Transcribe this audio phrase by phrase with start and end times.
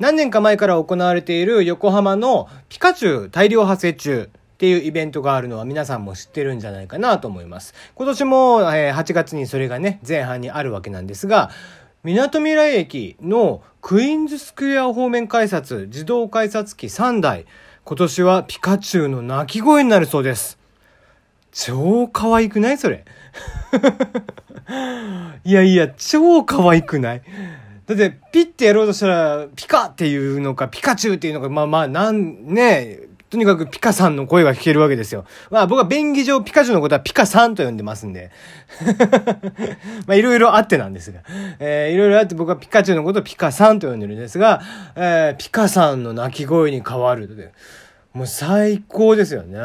[0.00, 7.74] 何年か前から行われている横浜のピカチュウ大量発生中っていうイベントがあるのは皆さんも知ってるんじゃないかなと思います。
[7.94, 11.50] 今年も、8月にそれがね、前半にあるわけなんですが、
[12.02, 17.44] 港未来駅のクイーンズスクエア方面改札自動改札機3台、
[17.84, 20.58] 今年はピカチュウの鳴き声になるそうです。
[21.52, 23.04] 超可愛くないそれ？
[25.44, 27.22] いやいや、超可愛くない
[27.90, 35.24] だって、ピッてやろうとしたら、ピカっていうのか、ピカチュウっていうのか、まあまあ、なん、ね、とにかくピカさんの声が聞けるわけですよ。
[35.50, 38.32] まあ僕は便宜上ピカチュウのことはピカさんと呼んでますんで。
[40.08, 41.20] まあいろいろあってなんですが。
[41.60, 44.60] えー、いろいろあって僕はピカチュウのことをピカさんと呼んでるんですが、
[44.96, 47.52] えー、ピカさんの鳴き声に変わる。
[48.12, 49.56] もう最高ですよね。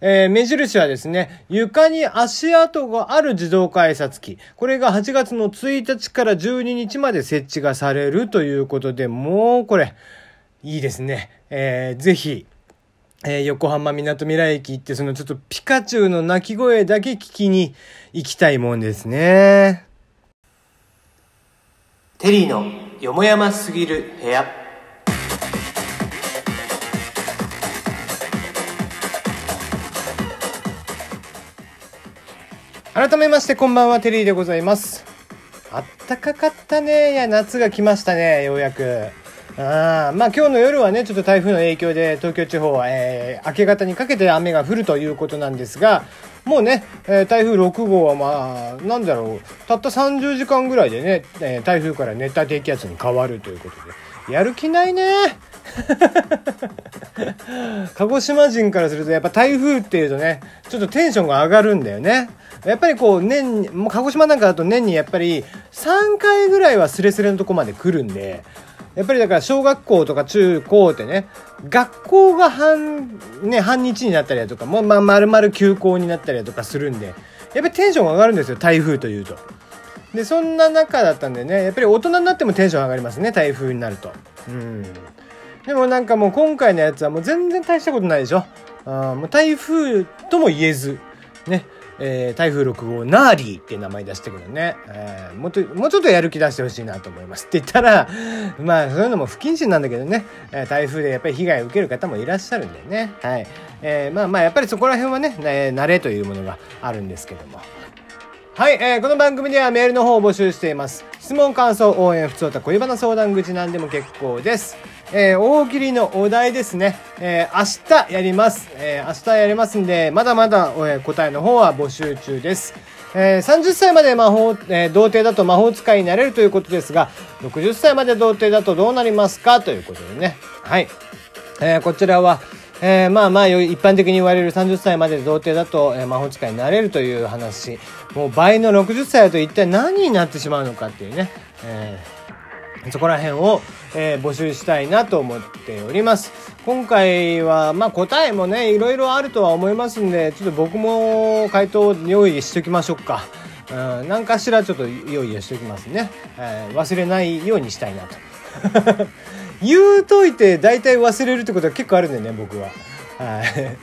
[0.00, 4.38] えー、目印はですね、床に足跡がある自動改札機。
[4.54, 9.94] これが8月の1日から12日まで設置がされるということで、もうこれ、
[10.62, 11.30] いいですね。
[11.50, 12.46] えー、ぜひ、
[13.24, 17.74] えー、横浜みなとみらい駅行って、そのちょっとピカチュウの鳴き声だけ聞きに
[18.12, 19.84] 行きたいもんですね。
[22.18, 22.64] テリーの
[23.00, 24.67] よもやますぎる部屋。
[32.98, 35.04] 改めましてこんばんは、テリーでございます。
[35.70, 37.12] あったかかったね。
[37.12, 39.06] いや、夏が来ましたね、ようやく。
[39.56, 46.06] あまあ今日の夜はね、ちょっと台風の影響で東京地方は、えー、明け方にかけて雨が降るということなんですが、
[46.44, 53.76] もうね、えー、台風6号はまあ、なんだろう、たった30時間ぐらいでね、えー、台風から熱帯低気圧に変わるということ
[54.26, 55.04] で、やる気ないね。
[57.94, 62.30] 鹿児島人からするとやっぱ台風っていうとね、ちょっとテンションが上がるんだよね。
[62.64, 68.42] やっぱりこう年、もう鹿児島なんかだと年にやっぱり3回ぐらいはスレスレのとこまで来るんで、
[68.94, 71.28] やっぱりだから小学校とか中高ってね、
[71.68, 77.14] 学校が半、ね、半日になったりだとか、もうまあ丸々休校になったりだとかするんで、やっ
[77.54, 79.36] ぱりテンションが上がるんですよ、台風というと。
[80.12, 84.12] で、そんな中だったんでね、やっぱり大人になってもテンション上がりますね、台風になると。
[84.48, 84.84] うん。
[85.68, 88.42] でもなんかもう今回のやつはもう全然大したことないでしょ。
[88.86, 90.98] あもう台風とも言えず、
[91.46, 91.66] ね。
[92.00, 98.08] えー、台風6号ナーリーって名前出してくるね、えー、もっと、もうちょっとやる気出してほしいなと思いますって言ったら、
[98.60, 103.46] まあそういうのも不謹慎なんだけどね、えー、台風でやっぱり被害を受ける方もいらっしゃるんでね、はい。
[103.82, 107.60] えー、まあまあやっぱりそこら辺はね、え、慣れというものがあるんですけども。
[108.54, 111.04] はい、えー、この番組ではメールの方を募集しています。
[111.20, 114.76] 質問、感想、応援、ふつおた、恋バナ相談口なんでも結構です。
[115.12, 116.98] えー、大喜利のお題ですね。
[117.18, 118.68] えー、明日やります。
[118.74, 122.74] えー、明日やりますんで、まだまだ、え、答えの方は募集中です。
[123.14, 127.08] えー、30歳まで魔法、え、童貞だと魔法使いになれるということですが、
[127.40, 130.36] 60歳まで童貞だとどうなりますかということでね。
[130.62, 130.88] はい。
[131.62, 132.40] え、こちらは、
[132.80, 137.78] えー、まあまあ一般的に言われる30歳まで童貞だと、えー、魔法使いになれるという話
[138.14, 141.28] もう倍の60歳だと一体何になってしまうのかっていうね、
[141.64, 142.17] えー、
[142.90, 143.60] そこら辺を、
[143.94, 146.32] えー、募集したいなと思っております。
[146.64, 153.24] 今回はまあ答えもねいろいろあるとは思いますんでちょっと僕も回答を用意しておきましょうか。
[153.70, 158.16] うん、何かしらちょっと用意をしておきますね、えー、忘れないようにしたいなと。
[159.62, 162.68] 言うといて大体忘れるってことは結構あるんだよね僕は。
[163.18, 163.76] はい。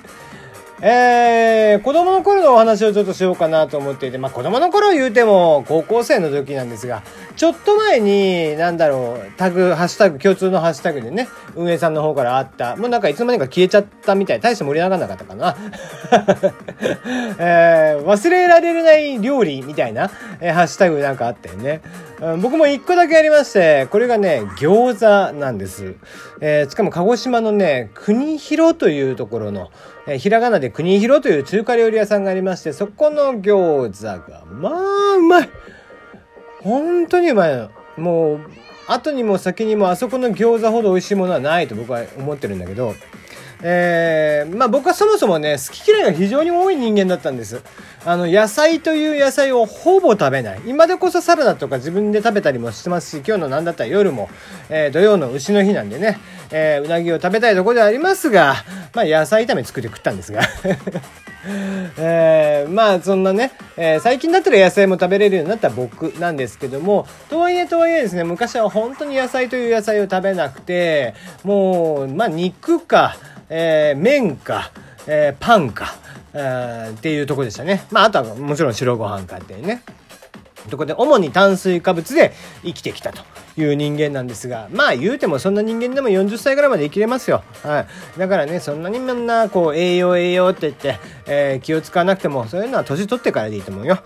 [0.81, 7.01] えー、子供の頃のお話をちょっとしようかなと思っていて、まあ子供の頃言うても高校生の時なんですが、
[7.37, 15.55] ちょっと前に、なんだろう、タグ、ハッシュタグ、共通のハッシュタグでね、運営さんの方からあった、もうなんかいつの間にか消えちゃったみたい、大して盛り上がらなかったかな。
[17.39, 20.11] えー、忘れられない料理みたいな、
[20.41, 21.81] えー、ハッシュタグなんかあったよね。
[22.41, 25.95] 僕も一個だけありまして、これがね、餃子なんです。
[26.39, 29.69] えー、しかも鹿児島のね、国広というところの、
[30.07, 35.49] えー、ひらがなで国広という中華料理屋さんがありまして、そこの餃子が、まあ、うまい
[36.61, 37.69] 本当にうまい。
[37.97, 38.39] もう、
[38.87, 42.93] 後にも先にもあそこの餃子ほど美味しいものはないと僕は思ってるんだけど、
[43.67, 47.63] えー、まあ僕はそもそもね、好き嫌いが非常に多い人間だったんです。
[48.05, 50.61] あの、野菜という野菜をほぼ食べない。
[50.67, 54.29] 今でこそサラダとか自分で食べたりもしてますし、今日のなんだったら夜も、
[54.69, 56.19] えー、土曜の牛の日なんでね、
[56.51, 58.53] えー、うなぎを食べたいとこではありますが、
[58.93, 60.41] まあ野菜炒め作って食ったんですが。
[61.97, 73.15] えー、まあそんなね、えー、最近だったら野菜も食べれるようになった僕なんですけども、とはいえとはいえですね、昔は本当に野菜という野菜を食べなくて、もう、まあ肉か、
[73.49, 74.71] えー、麺か、
[75.07, 75.95] えー、パンか、
[76.33, 77.85] えー、っていうとこでしたね。
[77.91, 79.83] まあ、あとはもちろん白ご飯かっていうね。
[80.69, 82.33] とこで、主に炭水化物で
[82.63, 83.23] 生きてきたと
[83.57, 87.85] いう人間なんですがまあ言うてもそんな人間でも40歳ぐらいまで生きれますよ、は
[88.15, 93.99] い、だからねそんなにみんなこう栄養栄養って言って、えー、気を使わなくてもそういうのは年取ってからでいいと思うよ。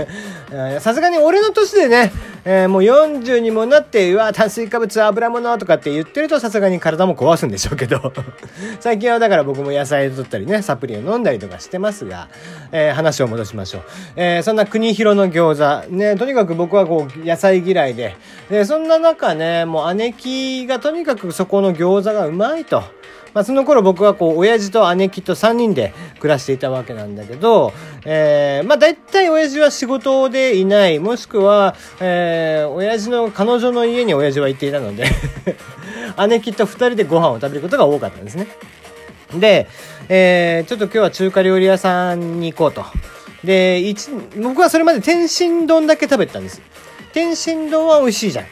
[0.80, 2.12] さすがに俺の年でね、
[2.44, 8.12] えー、もう40にもなってうわ炭水化物油物とかって言ってるとさすがに体も壊すんでしょうけど。
[8.80, 12.28] 最近はだから僕も野菜を取ったりねサプリを飲んだりとかしてますが、
[12.72, 13.82] えー、話を戻しましょう、
[14.16, 18.16] えー、そんな国広の餃子ねとにかく僕はこう野菜嫌いで。
[18.48, 22.82] でそんな中ねもう姉貴がとにかくそこの餃子がうまいと。
[23.32, 27.72] まあ、その頃僕はこう親父と姉貴と3人で暮らしていたわけなんだけど、
[28.04, 30.98] えー、まあ大体親父は仕事でいない。
[30.98, 35.06] もしくは、えー、親父の彼女の家に親父は行っていたので
[36.28, 38.48] 姉貴と2人でご飯を食べることが多かったんですね。
[39.34, 39.68] で、
[40.08, 42.84] えー、ちょっと今日は中華料理屋さんに行こうと。
[43.44, 43.94] で
[44.42, 46.60] 僕はそれまで天津丼だけ食べてたんです
[47.12, 48.46] 天津丼は美味しいじゃん。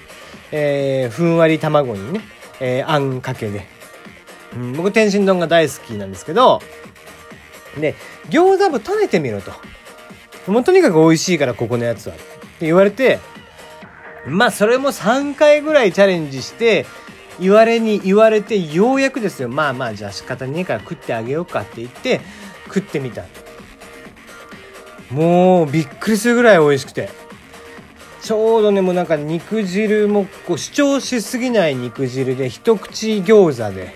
[0.50, 2.20] えー、ふんわり卵にね、
[2.60, 3.66] えー、あんかけで。
[4.54, 6.60] うん、僕天津丼が大好きなんですけど、
[7.78, 7.94] で、
[8.30, 9.52] 餃子部食べてみろと。
[10.50, 12.14] もうとにかく美味しいからここのやつは。
[12.14, 13.20] って言われて、
[14.26, 16.86] まあそれも3回ぐらいチャレンジして、
[17.38, 19.48] 言われに言われてようやくですよ。
[19.48, 22.20] まあまあじゃあ仕方ねえから食ってあげようかって言って
[22.66, 23.24] 食ってみた。
[25.10, 27.10] もうびっくりするぐらい美味しくて。
[28.20, 33.94] ちょうどねもうなんか肉汁もこう主張しすぎない肉汁で一口餃子で。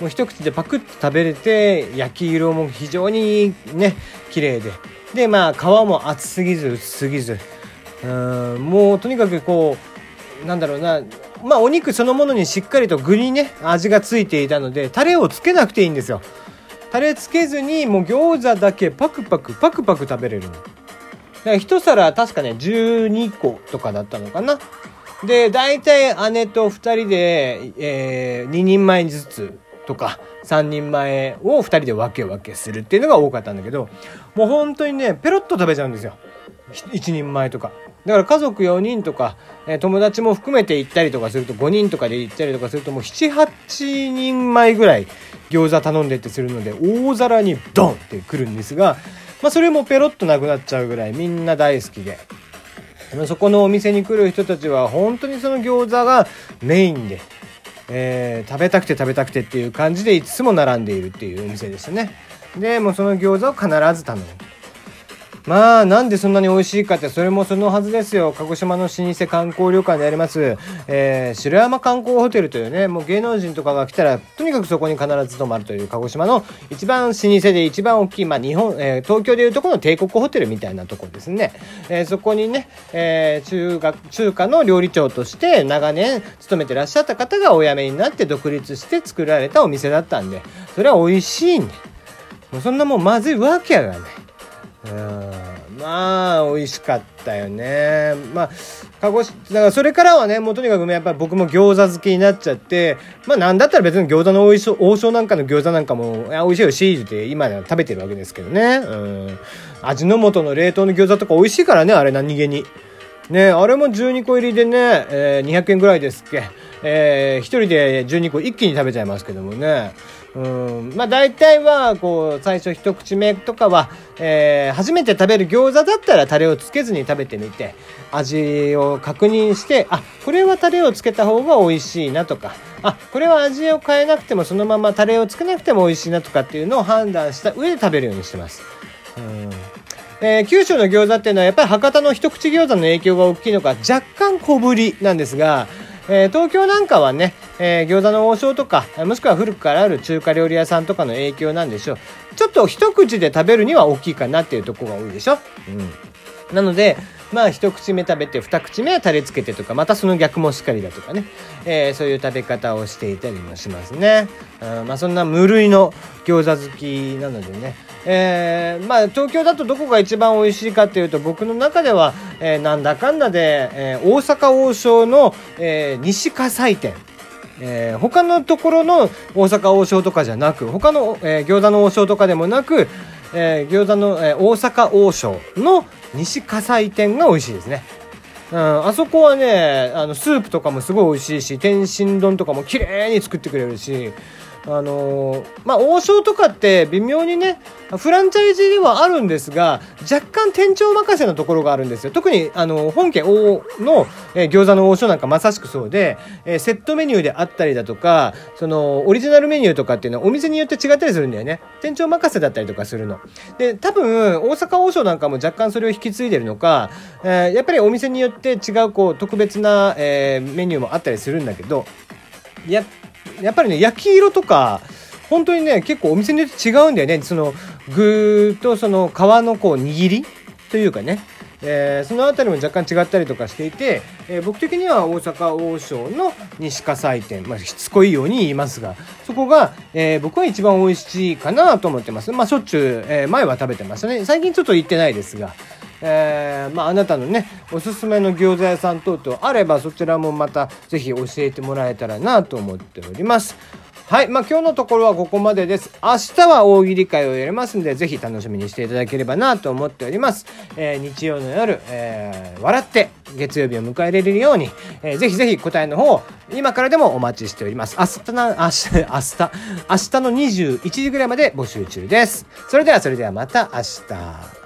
[0.00, 3.94] もう一口でパクッと食べれて焼き色も非常にね
[4.30, 4.72] 綺麗で。
[5.14, 7.38] でまあ皮も厚すぎず薄すぎず。
[8.04, 9.76] うんもうとにかくこ
[10.42, 11.00] うなんだろうな。
[11.44, 16.20] まあお肉そのものにしっかりと具にね味がついていたのでタレをつけなくていいんですよ。
[16.92, 20.70] タレつけずにもう餃子だけパクパクパクパク食べれるのだか
[21.46, 24.58] ら1皿確かね、12個とかだったのかな。
[25.24, 33.88] で、大体姉と2人で、えー、2人前ずつとか、3人前を2人で分け分けするっていうのが多かったんだけど、
[34.34, 36.14] もう本当にね、ペロッと食べちゃうんですよ。
[36.92, 37.72] 1人前とか。
[38.06, 39.36] だから家族4人とか、
[39.68, 45.06] え、友達も含めて行ったりとかすると5人とかで行ったりとかするともう7、8人前ぐらい
[45.50, 48.96] 餃子頼んでってするので大皿にドンってくるんですが、
[49.40, 52.18] まあ、それもペロッとなくなっちゃうぐらいみんな大好きで。
[53.26, 56.26] そこのお店に来る人たちは本当にその餃子が
[56.62, 57.20] メインで、
[57.90, 62.10] えー、食べたくて食べたくてっていう感じでいつも並んでいるっていうお店でしたね。
[62.58, 63.68] で、もうその餃子を必
[63.98, 64.24] ず頼む。
[65.46, 68.32] まあなんでそんなに美味しいかってそれもそのはずですよ。
[68.36, 70.56] 鹿児島の老舗観光旅館であります、
[70.86, 81.52] えー、城山観光ホテルというねもう芸能人とかが来たらとにかくそこに必ず泊まるという鹿児島の一番老舗で一番大きい、まあ、日本、えー、東京でいうとこの帝国ホテルみたいなところですね、
[81.88, 90.42] えー、そこにね、えー、中学中華の料理長として長年勤めてらっしゃった方がお辞めになって独立して作られたお店だったんで
[90.74, 91.92] それは美味しいんで。
[92.52, 94.00] もうそんなもんまずいわけやがない。
[94.84, 95.21] うん。
[95.92, 98.14] まあ美味しかったよね。
[98.32, 98.50] まあ
[99.02, 102.96] 鹿児島だからそれからはねもうとにかくやっぱり僕も餃子好きになっちゃって
[103.26, 108.76] まあなんだったら別に餃子の王将王将なんかの餃子なんかも美味しいよしって今では食べてるわけですけどね。
[108.76, 109.38] うん。
[109.82, 112.64] 味の素の冷凍の餃子とか美味しいからねあれ何気に。
[113.28, 116.44] ねあれも12個入りでね、えー、200円ぐらいですっけ。
[116.82, 119.92] えー、1人で12個一気に食べちゃいますけどもね。
[120.34, 127.74] うんまあ大体はこう最初一口目とかは、えー、初めて食べる餃子だったらタレをつけずに食べてみて
[128.10, 138.62] 味を確認してあこれはタレをつけた方が美味しいなとかあこれは味を変えなくてもそのままタレをつけなくても美味しいなとかっていうのを判断した上で食べるようにしてます。
[139.18, 139.50] うん
[140.24, 145.66] えー、九州の餃子っていうのはやっぱり博多の一口餃子の影響が大きいのか若干小ぶりなんですが、
[146.08, 151.98] えー、東京なんかはね、えー、餃子の王将とか、もしくは古くからある中華料理屋さんとかの影響なんでしょう。
[152.36, 155.38] ちょっと一口で食べるには大きいかなっていうとこが多いでしょ。
[155.68, 156.54] うん。
[156.54, 156.96] なので、
[157.32, 161.24] まあ一口目食べて二口目はタレつけてとか、またその逆もしっかりだとかね、
[161.64, 164.28] えー、そういう食べ方をしていたりもしますね。
[164.60, 165.94] うん、まあそんな無類の
[166.26, 176.94] 餃子好きなのでね、えー、まあ東京だとどこが一番美味しいかっていうと僕の中では、えー、なんだかんだで、えー、大阪王将の、えー、西葛西店
[177.64, 182.88] えー、他のところの大阪王将とかじゃなく他の、えー、餃子の王将とかでもなく、
[183.34, 187.84] えー、餃子の、えー、大阪王将の西葛西店が美味しいですね。
[188.50, 194.12] うん、あそこはねあのスープとかもすごい美味しいし天津丼とかも綺麗に作ってくれるし
[194.64, 197.60] あのー、まあ、王将とかって微妙にね、
[197.96, 202.12] フランチャイズではあるんですが、若干店長任せのところがあるんですよ。
[202.12, 211.60] 特に、あの、本家王の、えー、餃子の王将なんかまさしくそうで、えー、セットメニューであったりだとか、その、オリジナルメニューとかっていうのはお店によって違ったりするんだよね。
[211.80, 213.18] 店長任せだったりとかするの。
[213.58, 216.90] で、多分、大阪王将なんかも若干それを引き継いでるのか、
[217.24, 221.84] えー、やっぱりお店によって違う、こう、特別な、え、メニューもあったりするんだけど、
[222.68, 222.84] やっ、
[223.42, 224.80] やっぱりね、焼き色とか、
[225.28, 227.22] 本当にね、結構お店によって違うんだよね。
[227.22, 227.54] その、
[227.94, 230.26] 具とその皮のこう、握り
[230.70, 231.20] というかね。
[231.64, 242.32] えー、その辺りも若干違ったりとかしていて、えー、僕的には大阪王将の西葛西店、まあ、しつこいように言いますが、そこが、えー、僕は一番美味しいかなと思ってます。
[242.32, 244.24] まあ、しょっちゅう、え前は食べてましたね。
[244.24, 245.54] 最近ちょっと行ってないですが、
[246.02, 253.56] えー、まあ、なたのね、おすすめの餃子屋さん等々あれば、そちらもまたぜひ教えてもらえたらなと思っております。
[254.12, 254.28] はい。
[254.28, 255.90] まあ、今日のところはここまでです。
[256.02, 260.44] 明日は大喜利会をやりますんで、ぜひ楽しみにしていただければなと思っております。
[260.76, 264.68] えー、日曜の夜、えー、笑って月曜日を迎えられるように、
[265.02, 266.20] えー、ぜひぜひ答えの方、
[266.52, 267.96] 今からでもお待ちしております。
[267.98, 272.44] 明日の、明日、明日、明日の21時ぐらいまで募集中です。
[272.68, 274.61] それでは、それではまた明日。